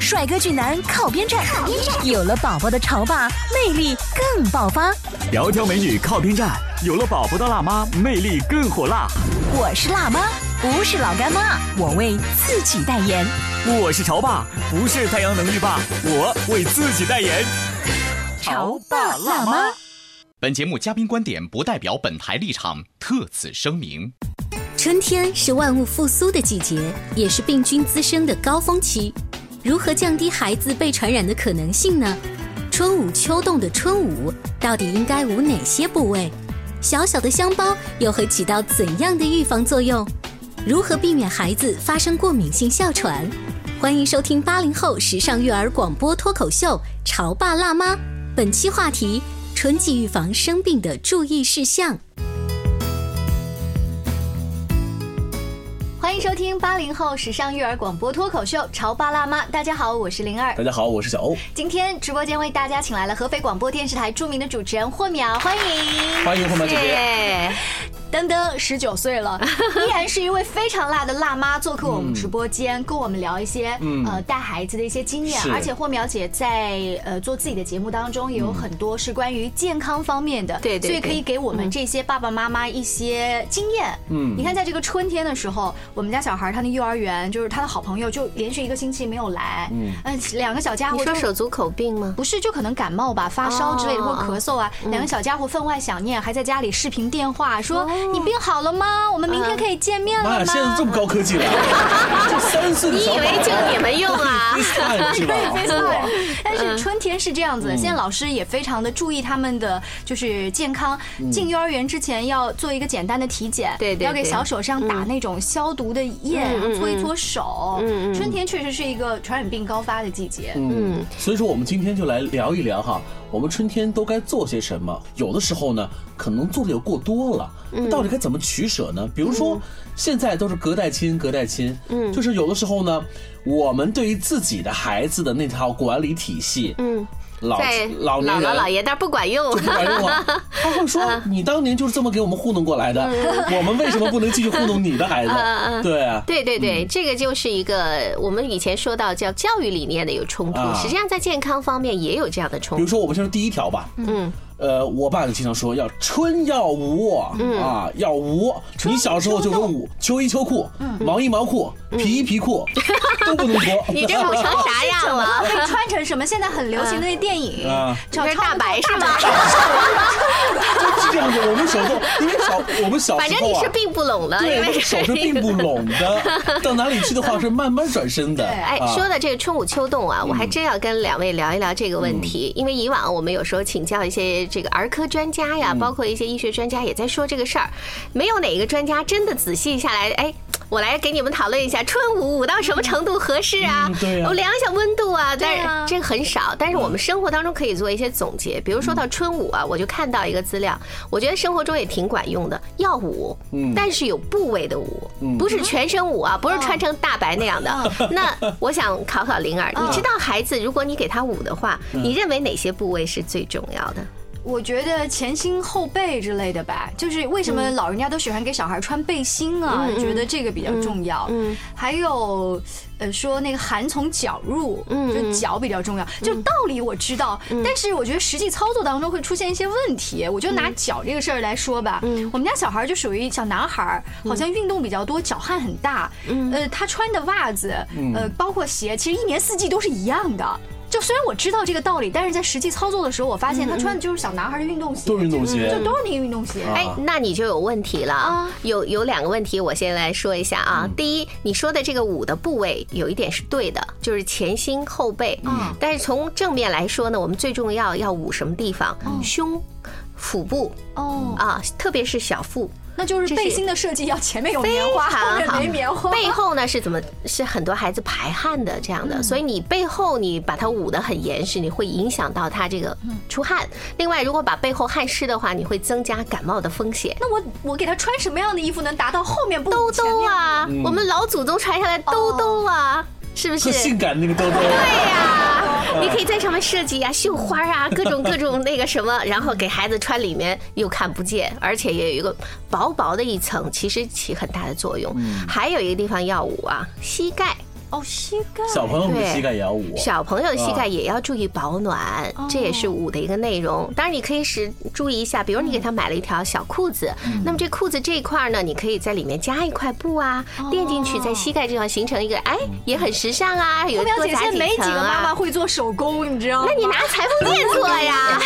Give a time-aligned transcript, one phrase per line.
[0.00, 1.44] 帅哥俊男靠边站，
[2.04, 4.92] 有了宝宝的潮爸魅力更爆发。
[5.32, 9.08] 窈窕美女靠边站，有了宝宝的辣妈魅力更火辣。
[9.52, 10.28] 我是辣妈，
[10.60, 13.26] 不是老干妈，我为自己代言。
[13.80, 17.44] 我是潮爸，不是太阳能浴霸，我为自己代言。
[18.40, 19.72] 潮爸辣妈。
[20.38, 24.12] 本节目嘉宾观点不代表本台立场，特此声明。
[24.76, 29.12] 春天是万物复苏的季节，也是病菌滋生的高峰期。
[29.66, 32.16] 如何降低孩子被传染的可能性呢？
[32.70, 36.30] 春捂秋冻的春捂到底应该捂哪些部位？
[36.80, 40.06] 小小的香包又会起到怎样的预防作用？
[40.64, 43.28] 如何避免孩子发生过敏性哮喘？
[43.80, 47.96] 欢迎收听八零后时尚育儿广播脱口秀《潮爸辣妈》，
[48.36, 49.20] 本期话题：
[49.56, 51.98] 春季预防生病的注意事项。
[56.06, 60.54] 欢迎收听八零后时尚育儿广播脱口秀《潮爸辣妈》，大家好，我是灵儿。
[60.54, 61.36] 大家好，我是小欧。
[61.52, 67.95] 今天直播间为大家请来了合肥广播电视台著名的主持人霍淼，欢迎，欢迎霍淼姐姐。
[68.10, 69.38] 登登十九岁了，
[69.86, 75.40] 依然是一位非常辣的辣妈，做客我们直播间，跟我们聊一些呃带孩子的一些经验。
[75.52, 83.92] 而且霍苗姐在呃做自己的节目当中，也有很多是关于健康方面的，对对，所以可以给我们这些爸爸妈妈一些经验。
[84.08, 89.68] 嗯，你看，在这个春天的时候，我们家小孩他的幼儿园就是他的好朋友，就连续一个星期没有来。
[89.72, 92.14] 嗯，嗯，两个小家伙，你说手足口病吗？
[92.16, 94.70] 不是，就可能感冒吧，发烧之类的，或咳嗽啊。
[94.86, 99.10] 两个小家伙分外想念，还在家里视频电话说：“你病好了吗？
[99.12, 101.44] 我们明天可以见面了吗？”现在这么高科技了，
[102.30, 104.56] 这三岁的你以为就你们用啊？
[105.14, 105.34] 是吧？
[106.42, 110.98] 但是春天是这样子的，现在老师也非常的注意他们的就是健康。
[111.30, 116.46] 进幼儿园之前要做一个简单的体检，对对，要给小手上打那种消毒的液，
[116.78, 117.80] 搓一搓手。
[117.82, 120.52] 嗯春天确实是一个传染病高发的季节。
[120.56, 123.00] 嗯，所以说我们今天就来聊一聊哈，
[123.30, 125.02] 我们春天都该做些什么？
[125.16, 127.50] 有的时候呢，可能做的又过多了，
[127.90, 129.08] 到底该怎么取舍呢？
[129.14, 129.60] 比如说
[129.94, 133.04] 现在都是隔代亲，隔代亲，嗯，就是有的时候呢，
[133.44, 137.06] 我们对于自己的孩子的那套管理体系，嗯。
[137.40, 137.60] 老
[137.98, 140.24] 老姥姥姥爷，但不管用，不管用啊！
[140.62, 143.02] 他会说：“你当年就是这么给我们糊弄过来的，
[143.56, 145.32] 我们为什么不能继续糊弄你的孩子？”
[145.82, 152.76] 对啊，对对对，这个就是一个我们以前说到叫教育理念的有冲突，实际上在健康方面也有这样的冲突。
[152.76, 153.88] 比如说，我们先说第一条吧。
[153.96, 154.32] 嗯。
[154.58, 157.18] 呃，我爸就经常说要春要捂
[157.60, 158.54] 啊，要捂。
[158.84, 160.66] 你小时候就说捂，秋衣秋裤，
[160.98, 162.64] 毛衣毛裤，皮衣皮裤
[163.26, 163.84] 都不能脱。
[163.88, 165.44] 你这捂成啥样了？
[165.44, 166.24] 可 以穿成什么？
[166.24, 167.68] 现在很流行的那电影，
[168.10, 169.06] 这是大白是吗？
[170.80, 171.38] 就是这样子。
[171.40, 176.22] 我们小时候，因为小我们小时候，反正你是并不拢的，对，手是并不拢的。
[176.62, 178.46] 到哪里去的话是慢慢转身的。
[178.46, 184.45] 哎，说的这个春捂秋冻啊，我还真要跟两位聊一聊这个问题，因为以往我们有时候请教一些。
[184.46, 187.68] 这个儿科专家呀，包括一些医学专家也在说这个事儿，
[188.12, 190.32] 没有哪个专家真的仔细下来，哎，
[190.68, 193.90] 我来给你们讨论一下春捂捂到什么程度合适啊？
[194.26, 196.54] 我量一下温度啊，但是这个很少。
[196.58, 200.78] 但是我们生活当中可以做一些总结，比如说到春捂啊，我就看到一个资料，
[201.10, 203.36] 我觉得生活中也挺管用的，要捂，
[203.74, 207.92] 但是有部位的捂，不是全身捂啊，不是穿成大白那样的。
[208.10, 214.04] 那我想考考灵儿，你知道孩子如果你给他捂的话，你认为哪些部位是最重要的？
[214.46, 219.88] 我觉得前心后背之类的吧，就是为什么老人家都喜欢给小孩穿背心啊？
[219.98, 221.26] 觉得这个比较重要。
[221.30, 222.62] 嗯，还有
[222.98, 226.06] 呃说那个寒从脚入，就脚比较重要。
[226.22, 230.28] 就道理我知道，但是我觉得实际操作当中会出现一些问题。
[230.28, 232.00] 我就拿脚这个事儿来说吧，
[232.30, 236.08] 我们家小孩就属于小男孩，好像运动比较多，脚汗很大。
[236.28, 237.74] 嗯呃，他穿的袜子，
[238.14, 240.60] 呃，包括鞋，其实一年四季都是一样的。
[240.88, 245.70] 就虽然我知道这个道理，但是在实际操作的时候，我发现他穿的就是小男孩的运动鞋，都是运动鞋。
[245.70, 246.64] 就都是那个运动鞋。
[246.74, 248.14] 哎，那你就有问题了。
[248.14, 248.48] 啊。
[248.62, 250.88] 有有两个问题，我先来说一下啊。
[250.96, 255.38] 第一，你说的这个捂的部位有一点是对的，就是前心后背。
[255.44, 255.74] 嗯。
[255.80, 258.96] 但是从正面来说呢，我们最重要要捂什么地方？
[259.22, 259.60] 胸、
[260.14, 260.72] 腹部。
[260.94, 262.70] 哦，啊，特别是小腹。
[262.96, 266.10] 那就是背心的设计要前面有棉花，后面没棉花。
[266.10, 267.00] 背后呢是怎么？
[267.26, 272.96] 是很多孩子排汗的这样的，所以你背后你把它捂得很严实，你会影响到他这个
[273.28, 273.68] 出汗。
[273.98, 277.16] 另外，如果把背后汗湿的话，你会增加感冒的风险。
[277.20, 283.04] 那我我给他穿什么样的衣服能达到后面不兜兜啊，我们老祖宗传下来兜兜啊，
[283.36, 283.64] 是不是？
[283.66, 284.56] 特性感那个兜兜。
[284.56, 292.34] 对呀、 你可以在上面设计啊，绣花啊， 各种各种那个什么，然后给孩子穿里面又看不见，而且也有一个
[292.68, 295.14] 薄薄的一层，其实起很大的作用。
[295.46, 297.56] 还有一个地方要捂啊，膝盖。
[297.90, 298.62] 哦，膝盖。
[298.72, 299.96] 小朋友的膝盖也要捂。
[299.96, 303.90] 小朋友的膝盖也要注意保暖，这也是捂的一个内容。
[303.94, 307.10] 当然，你可以是注意一下，比如你给他买了一条小裤子，
[307.44, 315.34] 那么这裤子这一块呢，你可以在里面加一块布啊，垫进去，在膝盖这块形成一个，哎，也很时尚啊，有我表多加几姐没几个妈妈啊。
[315.34, 316.68] 会做手工，你知道吗？
[316.68, 318.40] 那你拿裁缝店做呀！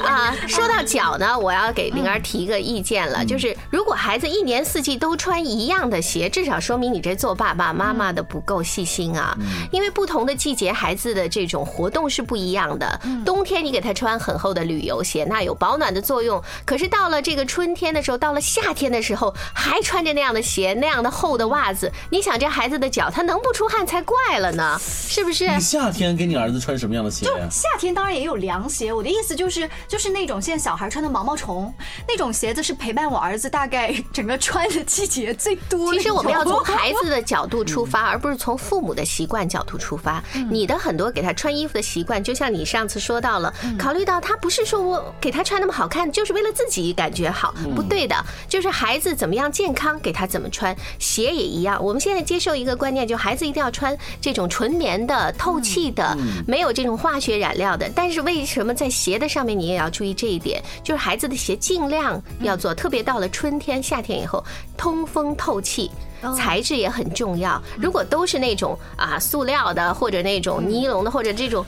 [0.04, 9.36] 啊，说到脚呢，我要给灵儿提一个意见了，就是如果孩子一年四季都穿一样的鞋，至少说明你这做爸爸妈妈的不够细心啊。
[9.72, 13.00] 因为不同的季节，孩子的这种活动是不一样的。
[13.26, 16.42] 冬天你给他穿很厚的旅游鞋，那有保暖的作用。
[16.64, 24.78] 可是到了这个春天的时候，到了夏天的时候，还穿着那样的鞋，那样的厚的袜子，你想这孩子的脚他能不出汗才怪了呢？
[24.80, 25.48] 是不是？
[25.48, 27.36] 你夏天给你儿子穿什么样的鞋就？
[27.50, 31.72] 夏天当然也有凉鞋，我的意思就是就是那种现在小孩穿的毛毛虫
[32.06, 35.92] 那种鞋子，是陪伴我儿子大概整个穿的季节最多。
[35.92, 40.22] 其实我们要从孩子的角度出发，而 不是从父母的习惯角度出发。
[40.50, 48.14] 你的很多给他穿衣服的习惯，就像你上次说到了，考虑到他不是说我给他穿那么好看，就是为了自己感觉好，不对的，
[48.48, 50.76] 就是孩子怎么样健康，给他怎么穿。
[50.98, 56.16] 鞋也一样，我们现在接受一个观念，就孩子一定要穿这种纯棉的、透气的，
[56.46, 57.90] 没有这种化学染料的。
[57.94, 60.62] 但是为什么在鞋的上面你也要注意这一点？
[60.82, 64.44] 就是孩子的鞋尽量要做，特别到了春天、夏天以后，
[64.76, 65.90] 通风透气。
[66.36, 67.60] 材质也很重要。
[67.76, 71.64] 如果都是那种啊塑料的，或者那种尼龙的，或者这种。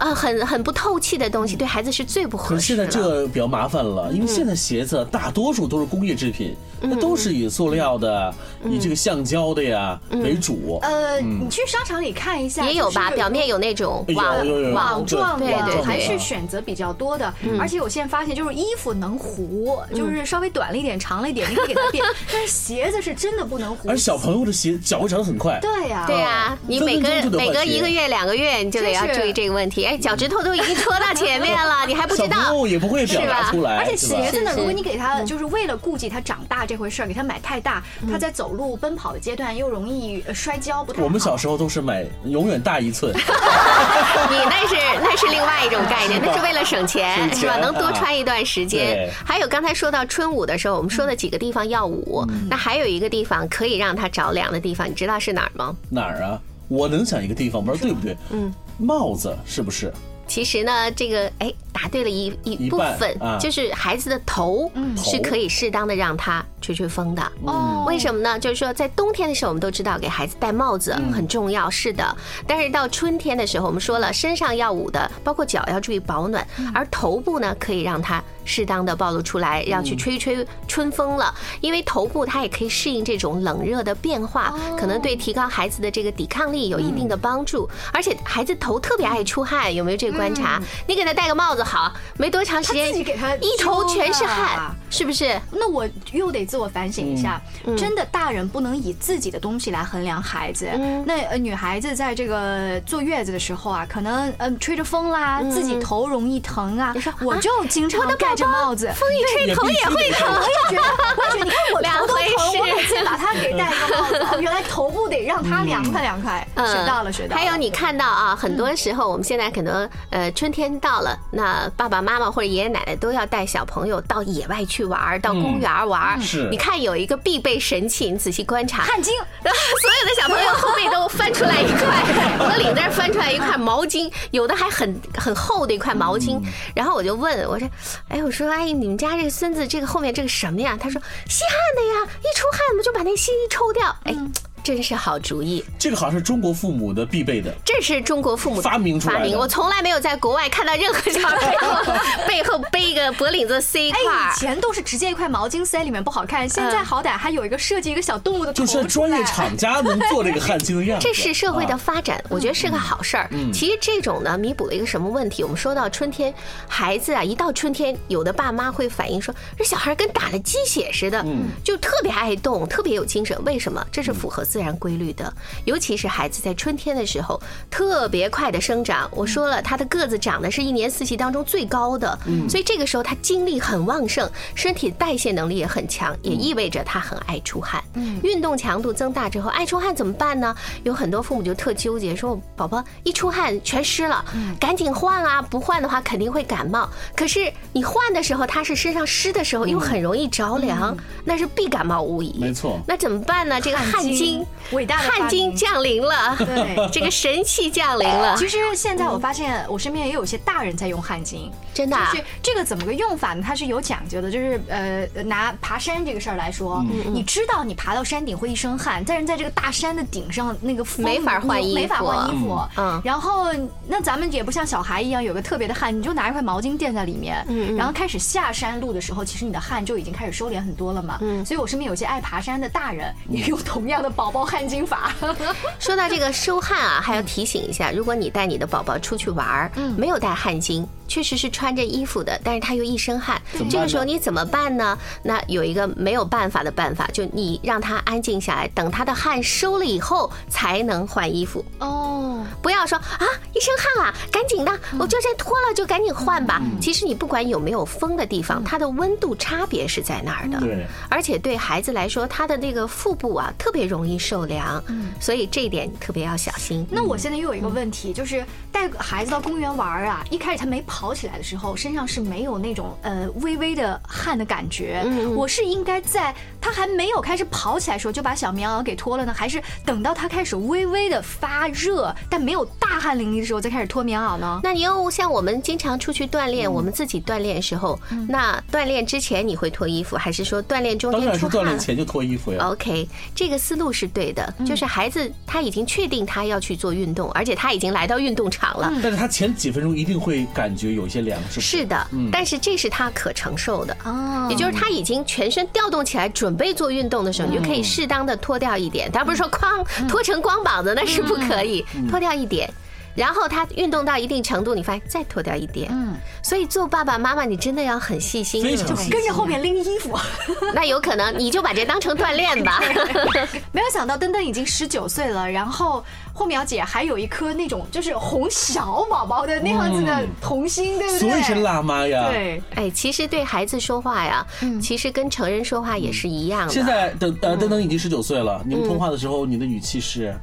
[0.00, 3.00] 啊，很很不透气的东西，对孩子是最不合适的可是现在。
[3.00, 10.78] 这个比较麻烦了，因为现在鞋子大多数都是工业制品，那都是以塑料的、以这个橡胶的呀为主。
[10.82, 15.46] 呃，你去商场里看一下，也有吧，就是表面有那种网网状的
[15.84, 23.90] 还是选择比较多的，而且我现在发现就是衣服能糊，就是稍微短了一点、长了一点，你可以给它变， 但是鞋子是真的不能糊。
[23.90, 29.89] 而小朋友的鞋脚会长得很快，对呀，对呀、你每隔每隔一个月、两个月，你就得要注意这个问题。
[29.90, 32.64] 哎，脚趾头都已经戳到前面了，你还不知道友？
[32.64, 41.04] 也不会表是吧达出来，而且鞋子呢，如果你给他就是为了顾及他长大这回事儿，给他买太大，他在走路奔跑的阶段又容易呃摔跤，不太好。
[41.04, 43.12] 我们小时候都是买永远大一寸，
[44.30, 47.56] 你那是那是另外一种概念，那是为了省钱， 是吧？
[47.56, 49.10] 能多穿一段时间。
[49.26, 55.74] 还有刚才说到春捂的时候，我们说的几个地方要捂，那还有一个地方可以让他着凉的地方，你知道是哪儿吗？
[55.90, 56.40] 哪儿啊？
[56.68, 58.16] 我能想一个地方，不知道对不对？
[58.30, 59.92] 嗯，帽子是不是？
[60.26, 67.22] 其实呢，这个哎，答对了一一部分啊，就是孩子的头是可以适当的让他吹吹风的。
[67.44, 68.38] 哦为什么呢？
[68.38, 72.16] 就是说，在冬天的时候，我们都知道给孩子戴帽子很重要，是的。
[72.46, 81.34] 但是到春天的时候，我们说了，身上要捂的，包括脚要注意保暖，而头部呢，可以让它适当的暴露出来，要去吹吹春风了。
[81.60, 87.68] 因为头部它也可以适应这种冷热的变化，可能对提高孩子的这个抵抗力有一定的帮助。
[87.92, 90.60] 而且孩子头特别爱出汗，有没有这个观察？
[90.86, 95.40] 你给他戴个帽子好，没多长时间，给他一头全是汗啊，是不是？
[95.50, 97.40] 那我又得自我反省一下，
[97.78, 100.66] 真的大人不能以自己的东西来衡量孩子。
[101.06, 106.92] 那呃女孩子在这个坐月子的时候啊，可能嗯吹着风啦，自己头容易疼啊，
[107.22, 110.26] 我就经常盖着帽子，风一吹头也会疼。
[110.28, 116.44] 我也觉得，我也觉得，你看我头都疼，事我每次把它给戴一个帽子，哦原来头部得让它凉快凉快。
[116.56, 117.40] 嗯学到了，学到了。
[117.40, 126.18] 还有你看到啊，很多时候我们现在可能呃春天到了，那爸爸妈妈或者爷爷奶奶都要带小朋友到野外去玩儿，到公园玩儿。
[126.42, 129.06] 是你看有一个必备神器，你仔细观察，汗巾，
[129.42, 132.04] 所有的小朋友后背都翻出来一块，
[132.38, 136.40] 我领这儿翻出来一块毛巾，有的还很很厚的一块毛巾。
[136.74, 137.68] 然后我就问我说
[138.08, 144.14] ：“哎，我说阿姨，你们家这个孙子这个后面这个什么呀？”他说：“吸汗的呀，一出汗我们就把那吸一抽掉。”哎，
[144.62, 145.64] 真是好主意。
[145.78, 147.52] 这个好像是中国父母的必备的。
[147.64, 151.94] 这是中国父母发明出来的发明，我从来没有在国外看到任何小朋友
[152.26, 154.40] 背后背一个脖领子塞一哎，块儿以。
[154.40, 163.28] 前都是直接一块毛巾塞里面不好看，现在好歹还有一个设计一个小动物的头就是专业厂家能做这个汗巾的样子，这是社会的啊发展，我觉得是个好事儿。
[163.52, 165.42] 其实这种呢，弥补了一个什么问题？
[165.42, 166.32] 我们说到春天，
[166.68, 171.24] 孩子啊，一到春天，有的爸妈会反映说，这小孩跟打了鸡血似的，
[171.64, 173.36] 就特别爱动，特别有精神。
[173.44, 173.84] 为什么？
[173.92, 175.32] 这是符合自然规律的。
[175.64, 177.40] 尤其是孩子在春天的时候，
[177.70, 179.08] 特别快的生长。
[179.12, 187.80] 我说了，他的个子长得是一年四季当中最高的，所以这个时候他精力很旺盛，身体代谢能力也很强，也意味着他很爱出汗。
[188.24, 190.52] 运动强度增大之后，爱出汗怎么办呢？
[190.82, 194.24] 有很多父母就特纠结，说宝宝一出汗全湿了，
[194.58, 195.40] 赶紧换啊！
[195.40, 196.88] 不换的话肯定会感冒。
[197.14, 202.38] 可是你换的时候，他是身上湿的时候，又很容易着凉，那是必感冒无疑。
[202.40, 203.60] 没错那怎么办呢？
[203.60, 206.88] 这个汗汗巾巾，伟大的发汗巾降临了，对。
[206.90, 212.10] 这个神器降临了，其实现在我发现，我身边也有些大人在用汗巾，真的啊？
[212.12, 213.42] 就是这个怎么个用法呢？
[213.44, 217.14] 它是有讲究的，就是呃，拿爬山这个事儿来说，嗯。
[217.14, 223.02] 你知道你爬到山顶会一身汗，但是在这个大山的顶上，那个风没法换衣服没法换衣服，嗯嗯。
[223.04, 223.52] 然后
[223.86, 231.18] 那咱们也不像小孩一样有个特别的汗，你就拿一块毛巾垫在里面，嗯然后开始下山路的时候，其实你的汗就已经开始收敛很多了嘛。
[231.20, 231.44] 嗯。
[231.44, 235.12] 所以我身边有些爱爬山的大人也用同样的宝宝汗巾法。
[235.78, 240.86] 说到这个收汗啊，还要提醒一下，如果你带你的宝宝出去玩儿，没有带汗巾。
[241.10, 244.96] 确实是穿着衣服的，但是他又一身汗，这个时候你怎么办呢？
[245.24, 251.64] 那有一个没有办法的办法，就你让他安静下来，等他的汗收了以后才能换衣服。
[251.80, 256.62] 哦，不要说啊，一身汗啊，赶紧的，我就这脱了就赶紧换吧。
[256.80, 260.60] 其实你不管有没有风的地方，它的温度差别是在那儿的。
[260.60, 264.80] 对，而且对孩子来说，他的那个腹部啊特别容易受凉，
[265.18, 266.86] 所以这一点特别要小心。
[266.88, 275.04] 那我现在又有一个问题，就是带孩子到公园玩啊，一开始他没跑起来的时候，身上是没有那种呃微微的汗的感觉。
[275.34, 284.60] 我是应该在他还没有开始跑起来的时候就把小棉袄给脱了呢，还是等到他开始微微的发热，但没有大汗淋漓的时候再开始脱棉袄呢？
[284.62, 291.70] 那你又像我们经常出去锻炼，我们自己锻炼的时候，那锻炼之前你会脱衣服，还是说锻炼中当然是间出汗了？
[291.70, 292.58] 锻炼前就脱衣服呀。
[292.70, 298.92] OK，这个思路是对的，就是孩子他已经确定他要去做运动，而且他已经来到运动场了。
[299.02, 304.48] 但是他前几分钟一定会感觉有一些凉，是的，但是这是他可承受的，哦。
[304.50, 312.68] 也就是他已经全身调动起来，准备做运动的时候，你就可以适当的脱掉一点，当然不是说光脱成光膀子那是不可以，脱掉一点。
[313.14, 320.16] 然后他运动到一定程度，你发现再脱掉一点，嗯，所以做爸爸妈妈，你真的要很细心，非常细心跟着后面拎衣服。
[320.74, 322.80] 那有可能你就把这当成锻炼吧。
[323.72, 331.30] 没有想到登登已经十九岁了，然后霍苗姐还有一颗那种就是哄小宝宝的那样子的童心，对不对？
[331.30, 332.28] 所以是辣妈呀。。
[332.30, 334.46] 对，哎，其实对孩子说话呀，
[334.80, 336.72] 其实跟成人说话也是一样的。
[336.72, 340.34] 现在等呃登登已经十九岁了，你们通话的时候，你的语气是，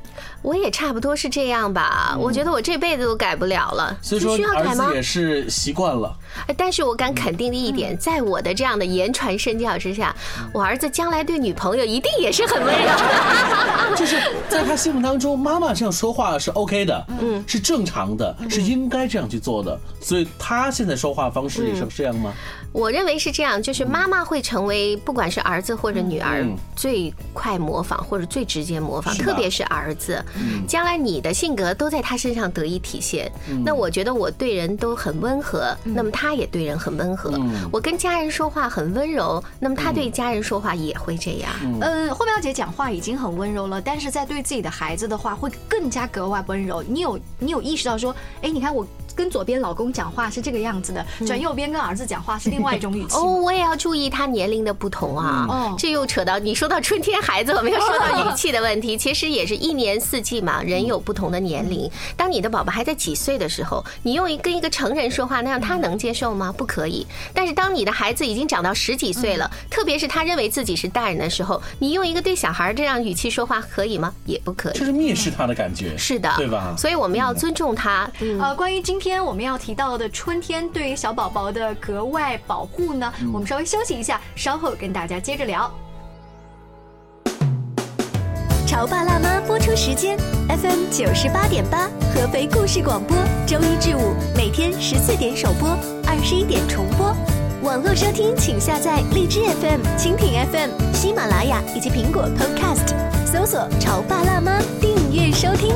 [0.41, 4.95] 我也差不多是这样吧，我觉得我这辈子都改不了了，所以说需要改吗儿子？
[4.95, 6.15] 也是习惯了。
[6.47, 10.15] 哎但是我敢肯定的一点，在我的这样的言传身教之下，
[10.53, 12.89] 我儿子将来对女朋友一定也是很温柔。
[13.95, 19.79] 就是在他心目当中，妈妈这样说话是 OK 的，嗯，是正常的，是应该这样去做的。
[20.01, 22.31] 所以他现在说话方式也是这样吗？
[22.77, 30.23] 我认为是这样，就是妈妈会成为不管是儿子或者女儿嗯最快模仿或者最直接模仿，特别是儿子，
[30.67, 33.31] 将来你的性格都在他身上得以体现。
[33.65, 37.33] 那我觉得我对人都很温和，那么他也对人很温和。
[37.71, 41.51] 我跟家人说话很温柔，那么他对家人说话也会这样。
[41.81, 46.83] 嗯，霍苗姐讲话已经很温柔了，但是在对自己的孩子的话会更加格外温柔。
[46.83, 53.15] 你有你有意识到说，哎，你看我跟左边老公讲话是这个样子的，转右边跟儿子讲话是另外一种语气。
[53.17, 55.45] 哦，我也要注意他年龄的不同啊。
[55.49, 58.97] 哦这又扯到你说到春天孩子，我们又说到语气的问题。
[58.97, 61.89] 其实也是一年四季嘛，人有不同的年龄。
[62.15, 66.53] 当你的宝宝还在几岁的时候，你用一跟一个成人说话，那样他能接受吗？
[66.57, 67.05] 不可以。
[67.33, 74.13] 但是当你的孩子已经长到十几岁了，特别是他认为自己是大人的时候，你用一个对小孩这样语气说话可以吗？
[74.25, 74.73] 也不可以。
[74.77, 76.73] 这是蔑视他的感觉，是的，对吧？
[76.77, 78.09] 所以我们要尊重他。
[78.19, 85.71] 嗯，呃，关于今天我们要提到的春天对于小宝宝的格外保护呢，我们稍微休息一下，稍后跟大家接着聊。
[88.65, 90.17] 潮爸辣妈播出时间
[90.49, 95.69] ：FM 九十八点八，合肥故事广播，周一至五每天十四点首播，
[96.05, 97.15] 二十一点重播。
[97.63, 102.93] 网络收听请下载荔枝 FM、蜻蜓 FM、喜马拉雅以及苹果 Podcast。
[103.25, 105.75] 搜索“潮爸辣妈”，订阅收听。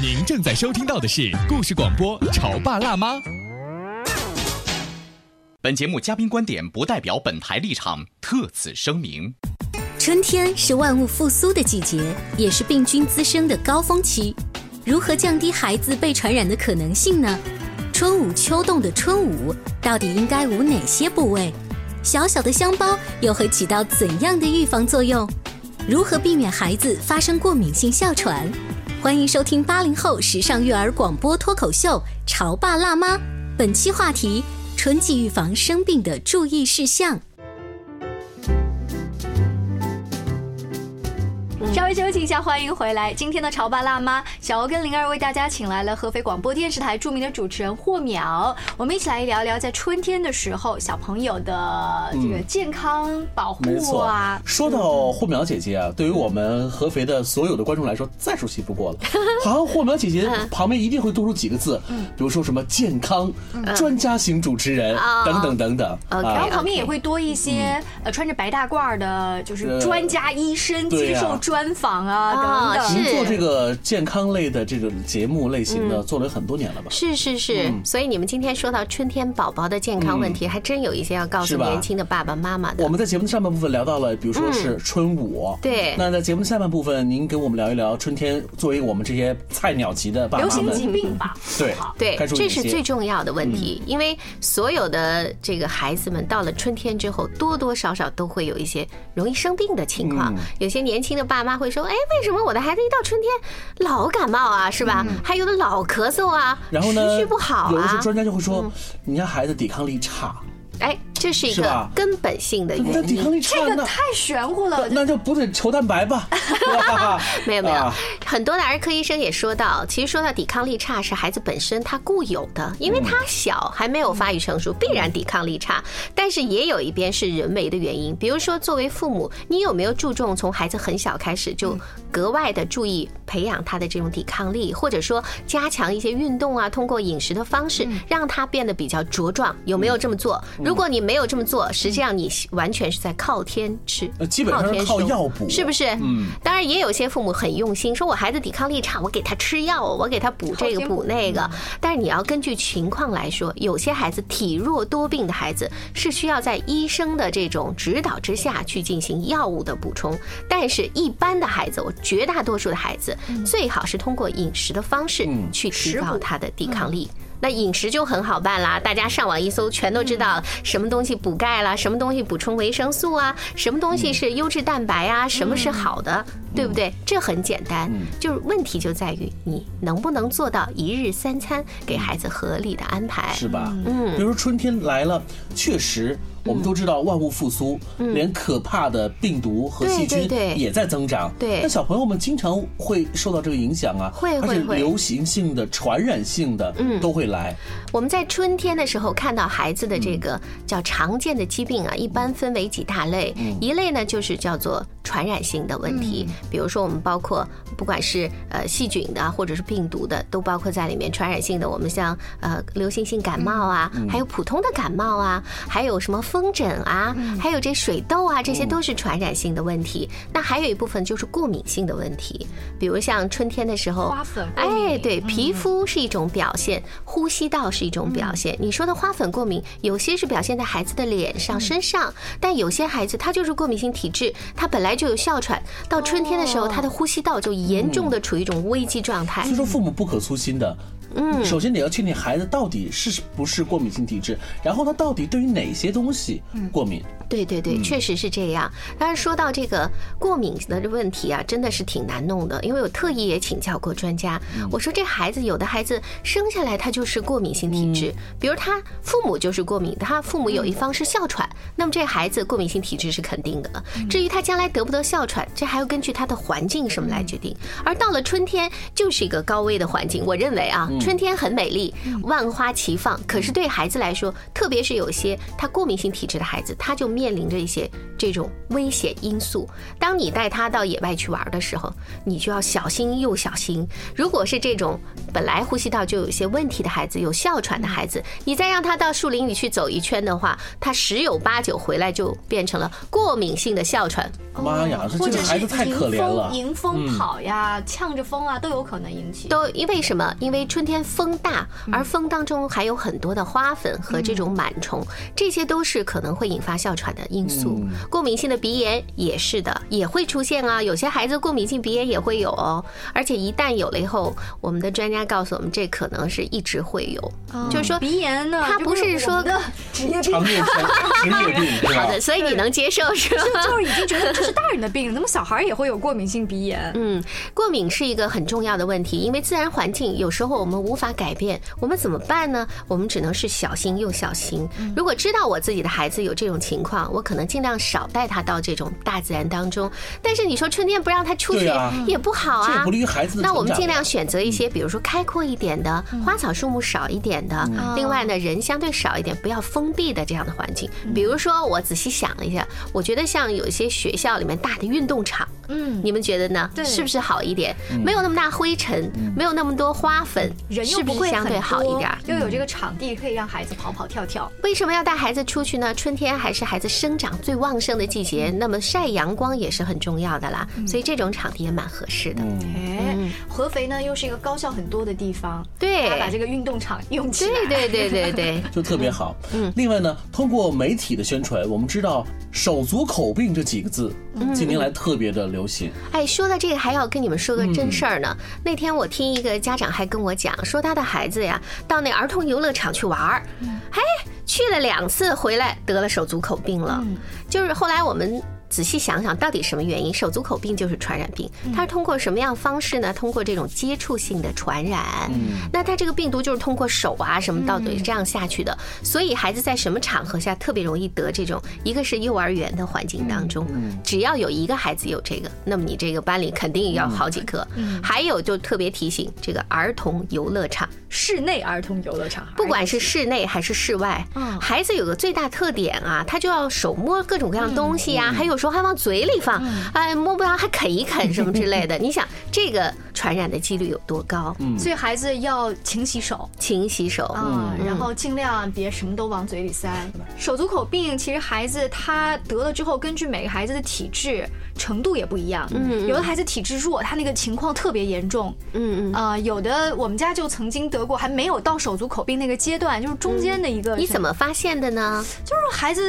[0.00, 3.16] 您正在收听到的是故事广播《潮爸辣妈》。
[5.60, 9.34] 本节目嘉宾观点不代表本台立场，特此声明。
[9.98, 14.36] 春天是万物复苏的季节，也是病菌滋生的高峰期。
[14.86, 17.36] 如何降低孩子被传染的可能性呢？
[17.92, 19.52] 春捂秋冻的春捂
[19.82, 21.52] 到底应该捂哪些部位？
[22.04, 25.28] 小小的香包又会起到怎样的预防作用？
[25.88, 28.48] 如何避免孩子发生过敏性哮喘？
[29.00, 31.90] 欢迎收听八零后时尚育儿广播脱口秀
[32.26, 33.16] 《潮爸辣妈》，
[33.56, 34.42] 本期话题：
[34.76, 37.20] 春季预防生病的注意事项。
[41.78, 43.14] 稍微休息一下，欢迎回来。
[43.14, 54.42] 今天的潮爸辣妈小欧跟灵儿为大家请来了合肥广播电视台著名的主持人霍淼，我们一起来聊聊在春天的时候小朋友的这个健康保护啊。
[54.44, 58.98] 说到霍淼姐姐啊，对于我们合肥的所有的观众来说，再熟悉不过了。
[59.44, 63.32] 好像霍淼姐姐旁边一定会多出几个字，比如说什么健康
[63.76, 65.98] 专家型主持人哦等等等等。
[66.10, 72.88] 然后啊，旁边也会多一些呃穿着白大褂的，就是专家医生接受专访啊啊等等。
[72.88, 72.98] 是。
[72.98, 76.88] 您做这个健康类的这种节目类型的，做了很多年了吧？
[76.90, 82.84] 是是是，所以你们今天说到春天宝宝的健康问题，还真有一些要告诉年轻的爸爸妈妈的。
[82.84, 82.88] 我。
[82.88, 85.94] 们在节目的上半部分聊到了，比如说是春捂，对。
[85.98, 100.34] 那在节目的下半部分，您给我们聊一聊春天，作为我们这些菜鸟级的爸妈流行疾，病吧，对对这是最重要的问题，因为所有的这个孩子们到了春天之后，多多少少都会有一些容易生病的情况。
[100.58, 103.30] 有些年轻的爸妈会说：“哎，为什么我的孩子一到春天
[103.78, 104.70] 老感冒啊？
[104.70, 105.04] 是吧？
[105.24, 107.70] 还有的老咳嗽啊，然后呢，持续不好啊。
[107.72, 108.70] 有的时候专家就会说，
[109.04, 110.34] 你家孩子抵抗力差，”
[110.80, 113.32] 哎，这是一个根本性的原那抵抗因。
[113.32, 114.88] 力差这个太玄乎了。
[114.90, 116.28] 那就补点球蛋白吧。
[117.46, 125.82] 没有没有啊，很多的儿科医生也说到，其实说到抵抗力差是孩子本身他固有的，因为他小还没有发育成熟，必然抵抗力差。
[126.14, 131.76] 但是也有一边是人为的原因，比如说作为父母，你有没有注重从孩子很小开始就
[132.12, 139.54] 格外的注意培养他的这种抵抗力，或者说加强一些运动啊，通过饮食的方式让他变得比较茁壮？
[139.64, 140.42] 有没有这么做？
[140.62, 145.48] 如果你没有这么做，实际上你完全是在靠天吃呃，基本上是天收靠药补。
[145.48, 145.86] 是不是？
[146.02, 151.48] 嗯，当然也有些父母很用心，说我孩子抵抗力差，我给他吃药，我给他补这个补那个。
[151.80, 160.14] 但是你要根据情况来说，有些孩子体弱多病的孩子是需要在医生的这种指导之下去进行药物的补充，
[160.46, 163.16] 但是一般的孩子，我绝大多数的孩子
[163.46, 167.08] 最好是通过饮食的方式去提高他的抵抗力。
[167.40, 176.24] 那饮食就很好办啦，大家上网一搜，全都知道什么东西补钙啦，什么东西补充维生素啊，什么东西是优质蛋白啊，什么是好的，
[176.54, 176.92] 对不对？
[177.06, 183.32] 这很简单，就是问题就在于你能不能做到一日三餐给孩子合理的安排。
[183.34, 183.72] 是吧？
[183.86, 185.22] 嗯，比如春天来了，
[185.54, 186.18] 确实。
[186.48, 191.30] 我们都知道万物复苏，连可怕的病毒和细菌也在增长。
[191.38, 197.54] 对那小朋友们经常会受到这个影响啊，会会会流行性的、传染性的都会来。
[197.92, 211.08] 我们在春天的时候看到孩子的这个叫常见的疾病啊，一般分为几大类，一类呢就是叫做传染性的问题，比如说我们包括不管是呃细菌的或者是病毒的，都包括在里面。
[211.10, 220.08] 传染性的，我们像呃流行性感冒啊，还有普通的感冒啊，还有什么风疹啊，还有这水痘啊，这些都是传染性的问题。
[220.32, 222.46] 那还有一部分就是过敏性的问题，
[222.78, 228.56] 比如像春天的时候，花粉哎，对，皮肤是一种表现，呼吸道是一种表现。
[228.58, 239.42] 你说的花粉过敏，有些是表现在孩子的脸上、身上，但有些孩子他就是过敏性体质，他本来就有哮喘，到春天的时候，他的呼吸道就严重的处于一种危机状态。
[239.44, 239.58] 所以。
[239.58, 240.78] 说父母不可粗心的，
[241.18, 246.40] 嗯，首先你要确定孩子到底是不是过敏性体质，然后他到底对于哪些东西
[246.72, 247.02] 过敏。
[247.28, 248.72] 对对对，确实是这样。
[248.98, 249.86] 但是说到这个
[250.18, 252.58] 过敏的这问题啊，真的是挺难弄的。
[252.64, 263.84] 因为我特意也请教过专家，我说这孩子有的孩子生下来他就是过敏性体质，比如他父母就是过敏，他父母有一方是哮喘，那么这孩子过敏性体质是肯定的。
[264.08, 267.54] 至于他将来得不得哮喘，这还要根据他的环境什么来决定。
[267.84, 270.24] 而到了春天，就是一个高危的环境。
[270.24, 277.08] 我认为啊，春天很美丽，万花齐放，可是对孩子来说，特别是有些他过敏性体质的孩子，他就。
[277.08, 279.66] 面临着一些这种危险因素，
[279.98, 281.90] 当你带他到野外去玩的时候，
[282.22, 283.84] 你就要小心又小心。
[284.14, 285.00] 如果是这种
[285.32, 294.30] 本来呼吸道就有一些问题的孩子，有哮喘的孩子，你再让他到树林里去走一圈的话，他十有八九回来就变成了过敏性的哮喘。
[294.62, 296.50] 妈呀，这这个孩子太可怜了！
[296.52, 299.48] 迎风跑呀，呛着风啊，都有可能引起。
[299.48, 300.34] 都因为什么？
[300.40, 307.84] 因为春天风大，而风当中还有很多的花粉和这种螨虫，这些都是可能会引发哮喘的因素。
[308.08, 310.82] 过敏性的鼻炎也是的，也会出现啊。
[310.82, 317.32] 有些孩子过敏性鼻炎也会有哦，而且一旦有了以后，我们的专家告诉我们，这可能是一直会有。
[317.70, 319.44] 就是说鼻炎呢，它不是说
[319.92, 320.62] 职业病，职业
[321.54, 323.62] 病， 好的，所以你能接受是吧？
[323.64, 326.90] 就是已经觉得这是大人的病，怎么小孩也会有过敏性鼻炎？
[326.94, 327.22] 嗯，
[327.52, 332.66] 过敏是一个很重要的问题，因为自然环境有时候我们无法改变，我们怎么办呢？
[332.86, 334.68] 我们只能是小心又小心。
[334.96, 339.90] 如果知道我自己的孩子有这种情况，我可能尽量少带他到这种大自然当中。
[340.22, 341.70] 但是你说春天不让他出去
[342.06, 343.40] 也不好啊，不利于孩子。
[343.40, 347.68] 那我们尽量选择一些，比如说开阔一点的，花草树木少一点的。
[347.96, 350.88] 另外呢，人相对少一点，不要封闭的这样的环境。
[351.14, 356.70] 比如说，我仔细想了一下，我觉得像有一些学校里面大的运动场，嗯，你们觉得呢？
[356.84, 357.74] 是不是好一点？
[358.04, 362.10] 没有那么大灰尘，没有那么多花粉，人又不会相对好一点？
[362.26, 364.50] 又有这个场地可以让孩子跑跑跳跳。
[364.62, 365.94] 为什么要带孩子出去呢？
[365.94, 370.66] 春天还是孩子生长最旺盛的季节，那么晒阳光也是很重要的啦。
[370.86, 372.42] 所以这种场地也蛮合适的。
[372.42, 373.16] 哎，
[373.48, 379.34] 合肥呢又是一个高校很多的地方，对，把这个运动场用起来，对对对对对， 就特别好。
[379.52, 384.12] 嗯，另外呢，通过媒体的宣传，我们知道“手足口病”这几个字
[384.54, 385.90] 近年来特别的流行。
[386.12, 388.36] 哎，说到这个，还要跟你们说个真事儿呢。
[388.64, 393.42] 那天我听一个家长还跟我讲，说他的孩子呀到那儿童游乐场去玩儿，
[393.90, 394.02] 嘿，
[394.46, 397.04] 去了两次回来得了手足口病了，
[397.48, 398.42] 就是后来我们。
[398.68, 400.12] 仔细想想，到底什么原因？
[400.12, 403.12] 手足口病就是传染病，它是通过什么样方式呢？
[403.12, 405.30] 通过这种接触性的传染。
[405.72, 408.76] 那它这个病毒就是通过手啊什么到嘴这样下去的。
[409.02, 411.62] 所以孩子在什么场合下特别容易得这种？
[411.82, 413.66] 一个是幼儿园的环境当中，
[414.04, 417.66] 只要有一个孩子有这个，那么你这个班里肯定要好几个。
[418.02, 424.22] 还有就特别提醒这个儿童游乐场，室内儿童游乐场，不管是室内还是室外，
[424.60, 428.57] 孩子有个最大特点啊，他就要手摸各种各样东西呀，还有。
[428.58, 431.96] 说还往嘴里放，哎，摸不着还啃一啃什么之类的。
[431.98, 434.54] 你想这个传染的几率有多高？
[434.78, 439.88] 所以孩子要勤洗手，勤洗手啊，然后尽量别什么都往嘴里塞。
[440.36, 445.68] 手足口病其实孩子他得了之后，根据每个孩子的体质程度也不一样。
[445.70, 448.54] 嗯，有的孩子体质弱，他那个情况特别严重。
[448.72, 453.96] 嗯嗯啊，有的我们家就曾经得过，还没有到手足口病那个阶段，就是中间的一个。
[453.96, 455.24] 你怎么发现的呢？
[455.44, 456.02] 就是孩子。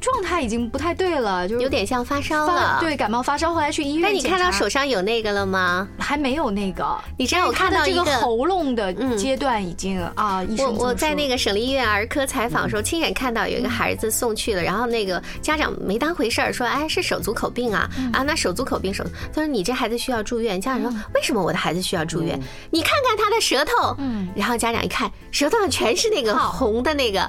[0.00, 2.78] 状态已经不太对了，就有点像发烧了。
[2.80, 4.02] 对，感冒发烧，后来去医院。
[4.02, 5.88] 那你看到手上有那个了吗？
[5.98, 6.86] 还没有那个。
[7.18, 20.60] 你知道我看到这个喉咙的阶段已经啊，我我在那个省立医院儿科采访的时候，亲眼看到有一个孩子送去了，然后那个家长没当回事儿，说哎是手足口病啊啊，那手足口病手，他说你这孩子需要住院。
[20.60, 22.38] 家长说为什么我的孩子需要住院？
[22.70, 27.28] 你看看他的舌头，嗯，然后家长一看舌头上全是那个红的那个，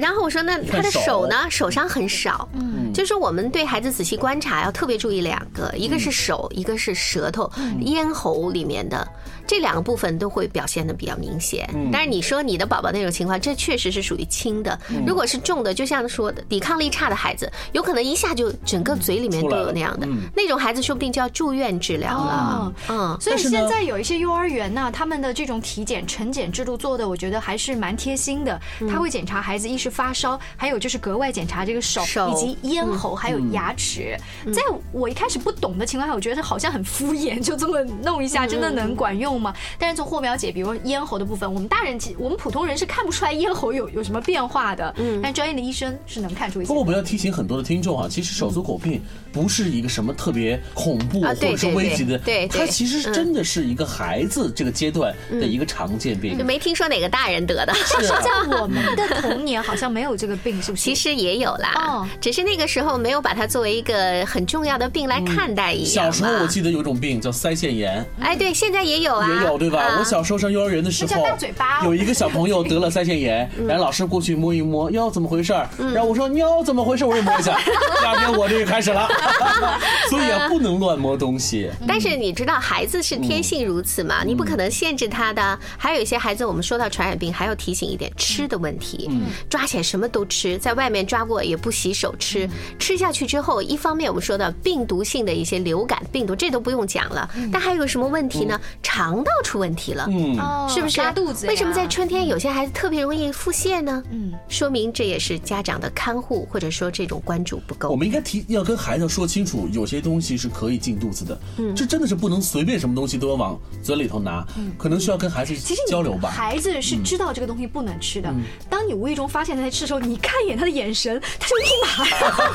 [0.00, 1.46] 然后我说那他的手呢？
[1.50, 2.05] 手上很。
[2.08, 9.06] 少，嗯，就是我们对孩子仔细观察，要特别注意两个，一个是手，一个是舌头、咽喉里面的
[9.46, 11.68] 这两个部分都会表现的比较明显。
[11.92, 14.78] 但是你说你的宝宝那种情况，这确实是属于轻的。
[15.06, 22.72] 如果是重的，就像说的抵抗力差的孩子，有可能一下就整个嘴里面都有那样的，那种孩子说不定就要住院治疗了。
[22.88, 28.60] 嗯，所以现在有一些幼儿园呢，他们的这种体检晨检制度做的，我觉得还是蛮贴心的。
[28.90, 32.30] 他会检查孩子，一是发烧，还有就是格外检查这个手。
[32.30, 34.16] 以及咽喉还有牙齿。
[34.52, 39.54] 在我一开始不懂的情况下，我觉得好像很敷衍，就这么弄一下，真的能管用吗？
[39.78, 46.82] 但是从霍苗姐，比如咽喉的部分，我们大人其我们普通人是看不出来咽喉有有什么变化的，但专业的医生是能看出一些不过。
[46.82, 49.00] 我们要提醒很多的听众啊，其实手足口病
[49.36, 56.38] 不是一个什么特别恐怖啊或者是对对危急的，对对它其实真的是一个孩子这个阶段的一个常见病。
[56.38, 56.42] 就。
[56.46, 57.74] 没听说哪个大人得的。
[57.74, 60.82] 是啊，在我们的童年好像没有这个病，是不是？
[60.84, 69.82] 其实也有啦哦，只是那个时候没有把它作为一个很重要的病来看待一样小时候我记得有一种病叫腮腺炎，哎，对，现在也有啊，也有对吧？
[69.82, 69.96] 啊。
[69.98, 75.68] 我小时候上幼儿园的时候叫大嘴巴，有一个小朋友 得了腮腺炎，然后老师过去摸一摸，哟，怎么回事儿？
[75.92, 77.04] 然后我说哟怎么回事？
[77.04, 77.58] 我也摸一下，
[78.00, 79.08] 第二天我这个开始了，
[80.10, 81.70] 所以啊，不能乱摸东西。
[81.86, 85.58] 但是你知道，孩子是天性如此嘛，你不可能限制他的。
[85.76, 89.08] 还有一些孩子，我们说到传染病，还要提醒一点吃的问题。
[89.10, 97.28] 嗯抓起来什么都吃，在外面抓过也不洗手吃，吃下去之后，一方面我们说到病毒性的一些流感病毒，这都不用讲了。
[97.52, 98.60] 但还有个什么问题呢？
[98.82, 100.06] 肠道出问题了。
[100.10, 101.46] 嗯，哦是不是拉肚子？
[101.46, 104.02] 为什么在春天有些孩子特别容易腹泻呢？
[104.10, 107.88] 嗯，说明这也是家长的看护或者说这种关注不够。
[107.88, 111.38] 我们应该提要跟孩子说清楚，有些东西是可以进肚子的，
[111.74, 114.44] 这真的是不能随便什么东西都要往嘴里头拿，
[114.76, 115.54] 可能需要跟孩子
[115.88, 116.28] 交流吧。
[116.28, 118.30] 孩子是知道这个东西不能吃的。
[118.68, 122.04] 当你无意中发现他在吃的时候，你一看一眼他的眼神，他就立马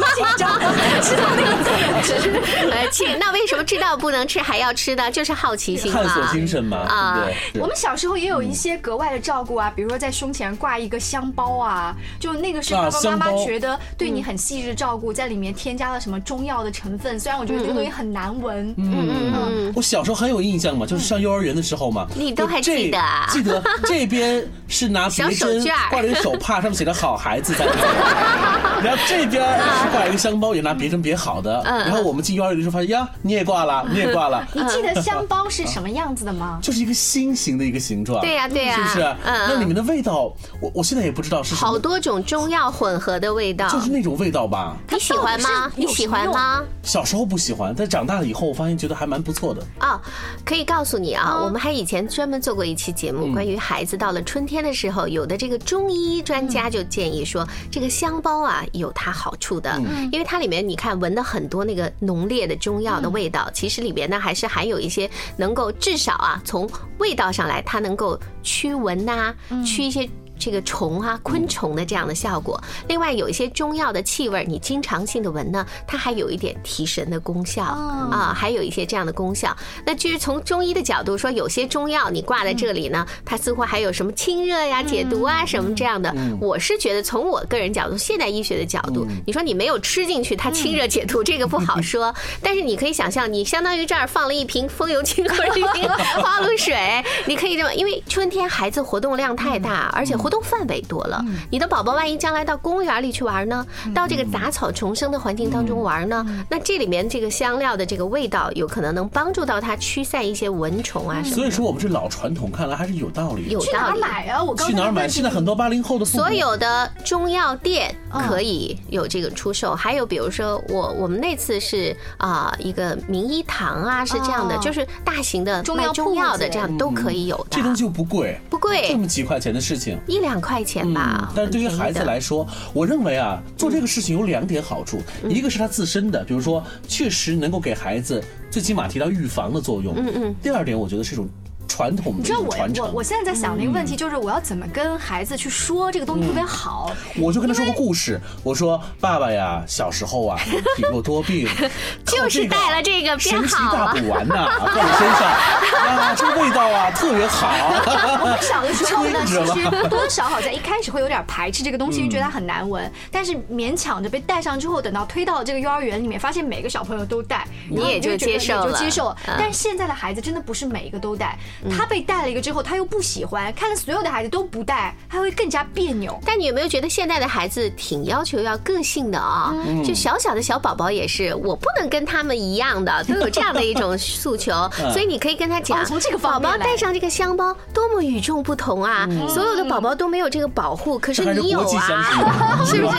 [0.13, 0.59] 紧张，
[1.01, 2.69] 知道那个不能吃。
[2.69, 5.11] 呃， 其那为什么知道不能吃还要吃呢？
[5.11, 6.23] 就是好奇心探索。
[6.31, 7.61] 精神嘛，啊对不对？
[7.63, 23.27] 我们小时候也有一些格外的照顾啊，比如说在胸前挂一个香包啊，就那个是啊爸爸妈妈觉得对你很细致照顾，在里面添加了什么中药的成分，虽然我觉得这个东西很难闻，嗯嗯嗯，我小时候很有印象嘛，就是上幼儿园的时候嘛，你都还记得啊？
[23.31, 31.61] 记得这边是拿别针挂了一个手帕，上面写着“好孩子”在那， 然后这边是挂一个香包，也拿别针别好的。
[31.65, 36.59] 嗯然后我们进幼儿园的时候发现呀，你也挂了，你也挂了， 你记得香包是什么样子的吗？
[36.61, 38.21] 就是一个心形的一个形状。
[38.21, 38.75] 对呀对呀。
[38.75, 39.01] 是不是？
[39.25, 41.67] 嗯那里面的味道，我我现在也不知道是什么。
[41.67, 44.77] 好多种中药混合的味道，就是那种味道吧。
[44.89, 45.71] 你喜欢吗？
[45.75, 46.63] 你喜欢吗？
[46.83, 49.61] 小时候不喜欢，但长大了以后，我发现觉得还蛮不错的。
[49.79, 49.99] 哦，
[50.45, 59.79] 可以告诉你啊，我们还以前专门做过一期节目，关于孩子到了春天的时候，有的这个中医专家就建议说，这个香包啊有它好处的，
[60.11, 69.33] 因为它里面你看闻的很多那个浓烈的中药的味道，其实里边呢还是含有一些能够至少啊从味道上来，它能够驱蚊呐、
[69.65, 70.09] 驱一些。
[70.41, 72.59] 这个虫啊、昆虫的这样的效果。
[72.87, 79.55] 另外，有一些中药的气味，你经常性的闻呢，它还有一点提神的功效啊，还有一些这样的功效。
[79.85, 86.11] 那至于从中医的角度说，有些中药你挂在这里呢，它似乎还有什么清热呀、解毒啊什么这样的。
[86.41, 92.13] 我是觉得从我个人角度，现代医学的角度，你说你没有吃进去，它清热解毒这个不好说。
[92.41, 95.87] 但是你可以想象，你相当于这儿放了一瓶风油精或者一瓶
[96.21, 101.23] 花露水，你可以这么，因为春天孩子活动量太大，而且活动范围多了。
[101.51, 103.63] 你的宝宝万一将来到公园里去玩呢，
[103.93, 111.35] 到这个杂草丛生的环境当中玩呢，那这里面这个香料的这个味道，有可能能帮助到它驱散一些蚊虫啊什么。
[111.35, 113.59] 所以说，我们这老传统看来还是有道理的。
[113.59, 114.01] 去哪儿有道理。
[114.01, 114.41] 买啊？
[114.41, 115.07] 我刚去哪儿买？
[115.07, 129.97] 现在很多八零后的所有的中药店嗯可以有这个出售，还有比如说我我们那次是啊、一个名医堂啊，是这样的，哦就是大型的中药卖中药的这样都可以有的，这东西又不贵，不贵这，么几块钱的事情。
[130.07, 131.27] 一两块钱吧。
[131.29, 139.93] 嗯但是对于孩子来说，我认为啊，做这个事情有两点好处，嗯一个是他自身的，比如说确实能够给孩子最起码提到预防的作用。
[139.97, 140.35] 嗯嗯。
[140.41, 141.27] 第二点，我觉得是一种
[141.71, 142.85] 传统的一你知道我种传承。
[142.85, 146.91] 我我现在在想的一个嗯问题就是，我要怎么跟孩子去说这个东西特别好？
[147.17, 150.37] 我就跟他说个故事，我说爸爸呀，小时候啊，
[150.75, 151.47] 体弱多病，
[152.05, 153.55] 就是带了这个神奇。
[153.71, 157.47] 大补丸呐，放在身上，啊，这味道啊特别好。
[158.21, 169.17] 我们小的时候呢，其实多多少好像一开始会有点排斥这个东西，觉得它很难闻，但是勉强着被带上之后，等到推到这个幼儿园里面，发现每个小朋友都带，你也就就觉得也就接受了接受了。
[169.27, 171.37] 嗯但是现在的孩子真的不是每一个都带，
[171.69, 176.17] 他被带了一个之后，他又不喜欢，看了所有的孩子都不带，他会更加别扭。
[176.25, 184.51] 但你有没有觉得现在的孩子挺要求要个性的啊、嗯就小小的小宝宝也是，我不能跟他们一样的，都有这样的一种诉求。
[184.91, 189.07] 所以你可以跟他讲，哦从这个宝宝带上这个香包多么与众不同啊！
[189.27, 192.97] 所有的宝宝都没有这个保护，可是你有啊，水是不是？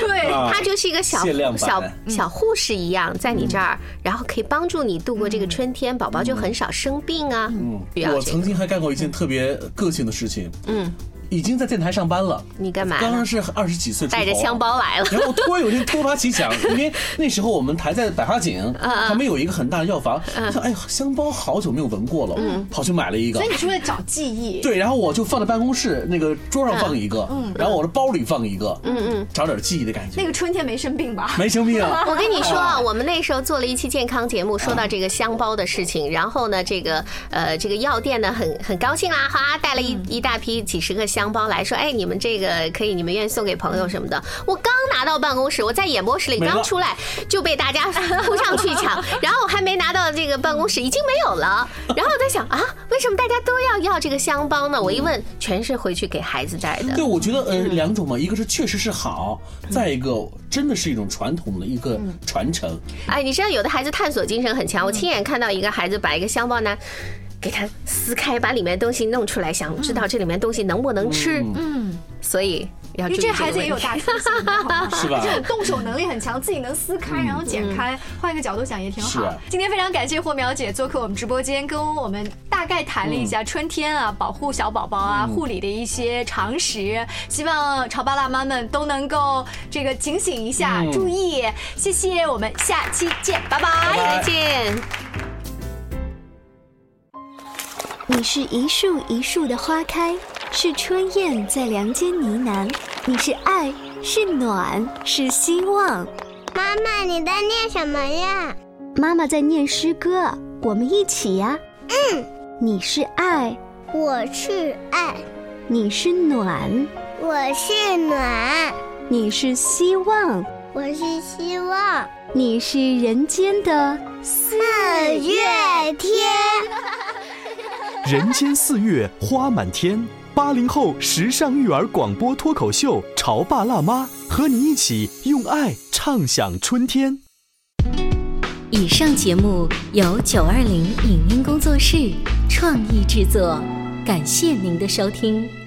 [0.06, 1.24] 对他就是一个小
[1.56, 7.41] 小小护士一样，在你这儿，然后可以帮助你度过这个春天，宝宝就很少生病啊。
[7.50, 7.80] 嗯，
[8.14, 10.50] 我曾经还干过一件特别个性的事情。
[10.66, 10.92] 嗯，
[11.32, 12.98] 已经在电台上班了，你干嘛？
[13.00, 15.08] 当时是二十几岁，带着枪包来了。
[15.10, 20.20] 然后突然有一天突发奇想，因为那时候我们还在百花井， 旁边有一个很大的药房，
[20.52, 22.36] 说哎呀，香包好久没有闻过了，
[22.70, 23.38] 跑去买了一个。
[23.38, 24.60] 所以你是为了找记忆？
[24.60, 30.20] 对，然后我就放在办公室那个桌上放一个，然后我的包里放一个，嗯嗯，找点记忆的感觉。
[30.20, 31.34] 那个春天没生病吧？
[31.40, 31.82] 没生病。
[32.06, 44.22] 我跟你说啊，我们那时候做了一期健康节目，说到这个香包的事情，然后呢，这个呃这个药店呢很很高兴啦，哈，带了一一大批几十个香包来说，哎，你们这个可以，你们愿意送给朋友什么的。
[44.46, 46.96] 我刚拿到办公室，我在演播室里刚出来
[47.28, 47.84] 就被大家
[48.22, 51.68] 扑上去抢， 然后我还没拿到这个办公室已经没有了。
[51.94, 52.58] 然后我在想啊，
[52.90, 54.80] 为什么大家都要要这个香包呢？
[54.80, 56.94] 我一问，全是回去给孩子带的。
[56.94, 62.78] 对，我觉得呃两种嘛，一个是确实是好，再一个真的是一种传统的一个传承。
[63.06, 66.76] 哎，你知道有的孩子探索精神很强，我亲眼看到一个孩子把一个香包拿。
[67.42, 71.44] 给它撕开，把里面东西弄出来，想知道这里面东西能不能吃。
[71.56, 74.04] 嗯，所以要注意这孩子也有大心，
[74.94, 75.20] 是吧？
[75.20, 79.34] 这种动手能力很强，自己能撕开，然后剪开，换一个角度想也挺好。
[79.48, 87.04] 今天非常感谢霍苗姐做客我们直播间，跟我们大概谈了一下春天啊，保护小宝宝啊，护理的一些常识。
[87.28, 91.42] 希望潮爸辣妈们都能够这个警醒一下，注意。
[91.74, 95.31] 谢谢，我们下期见，拜拜，再见。
[98.14, 100.14] 你是一树一树的花开，
[100.50, 102.70] 是春燕在梁间呢喃。
[103.06, 103.72] 你是爱，
[104.02, 106.06] 是暖，是希望。
[106.54, 108.54] 妈妈，你在念什么呀？
[108.96, 111.58] 妈妈在念诗歌，我们一起呀。
[111.88, 112.24] 嗯。
[112.60, 113.56] 你是爱，
[113.94, 115.16] 我是爱。
[115.66, 116.86] 你是暖，
[117.18, 118.74] 我是暖。
[119.08, 120.44] 你是希望，
[120.74, 122.06] 我是希望。
[122.34, 126.12] 你是人间的四月天。
[128.10, 137.20] 人间四月花满天，八零后时尚育儿广播脱口秀《潮爸辣妈》和你一起用爱畅享春天。
[138.70, 142.10] 以上节目由九二零影音工作室
[142.50, 143.62] 创意制作，
[144.04, 145.61] 感谢您的收听。